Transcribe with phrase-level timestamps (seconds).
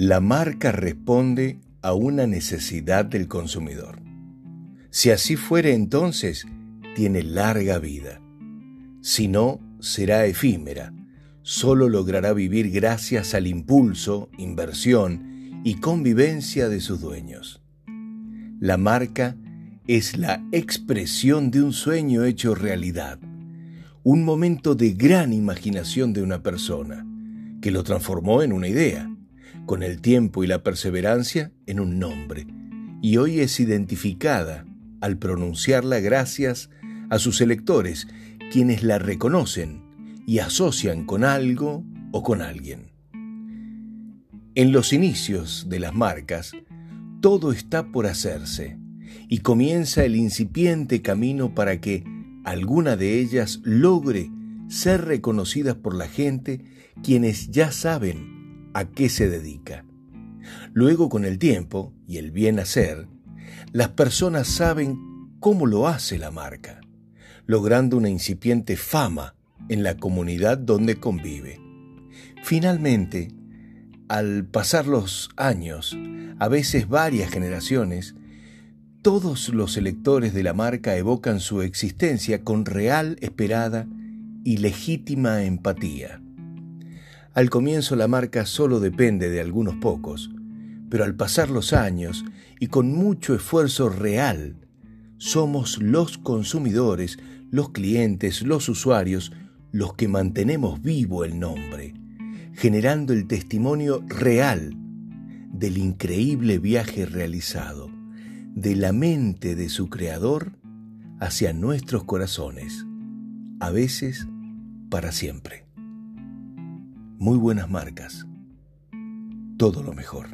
[0.00, 4.00] La marca responde a una necesidad del consumidor.
[4.90, 6.46] Si así fuere entonces,
[6.94, 8.20] tiene larga vida.
[9.00, 10.94] Si no, será efímera.
[11.42, 17.60] Solo logrará vivir gracias al impulso, inversión y convivencia de sus dueños.
[18.60, 19.34] La marca
[19.88, 23.18] es la expresión de un sueño hecho realidad,
[24.04, 27.04] un momento de gran imaginación de una persona,
[27.60, 29.10] que lo transformó en una idea,
[29.68, 32.46] con el tiempo y la perseverancia en un nombre,
[33.02, 34.64] y hoy es identificada
[35.02, 36.70] al pronunciarla gracias
[37.10, 38.08] a sus electores,
[38.50, 42.92] quienes la reconocen y asocian con algo o con alguien.
[44.54, 46.52] En los inicios de las marcas,
[47.20, 48.78] todo está por hacerse
[49.28, 52.04] y comienza el incipiente camino para que
[52.42, 54.30] alguna de ellas logre
[54.68, 56.64] ser reconocidas por la gente
[57.02, 58.37] quienes ya saben
[58.78, 59.84] a qué se dedica.
[60.72, 63.08] Luego con el tiempo y el bien hacer,
[63.72, 64.98] las personas saben
[65.40, 66.80] cómo lo hace la marca,
[67.46, 69.34] logrando una incipiente fama
[69.68, 71.60] en la comunidad donde convive.
[72.44, 73.28] Finalmente,
[74.08, 75.96] al pasar los años,
[76.38, 78.14] a veces varias generaciones,
[79.02, 83.86] todos los electores de la marca evocan su existencia con real, esperada
[84.44, 86.22] y legítima empatía.
[87.38, 90.28] Al comienzo la marca solo depende de algunos pocos,
[90.90, 92.24] pero al pasar los años
[92.58, 94.56] y con mucho esfuerzo real,
[95.18, 97.16] somos los consumidores,
[97.52, 99.30] los clientes, los usuarios,
[99.70, 101.94] los que mantenemos vivo el nombre,
[102.54, 104.74] generando el testimonio real
[105.52, 107.88] del increíble viaje realizado
[108.52, 110.58] de la mente de su creador
[111.20, 112.84] hacia nuestros corazones,
[113.60, 114.26] a veces
[114.90, 115.67] para siempre.
[117.20, 118.24] Muy buenas marcas.
[119.58, 120.28] Todo lo mejor.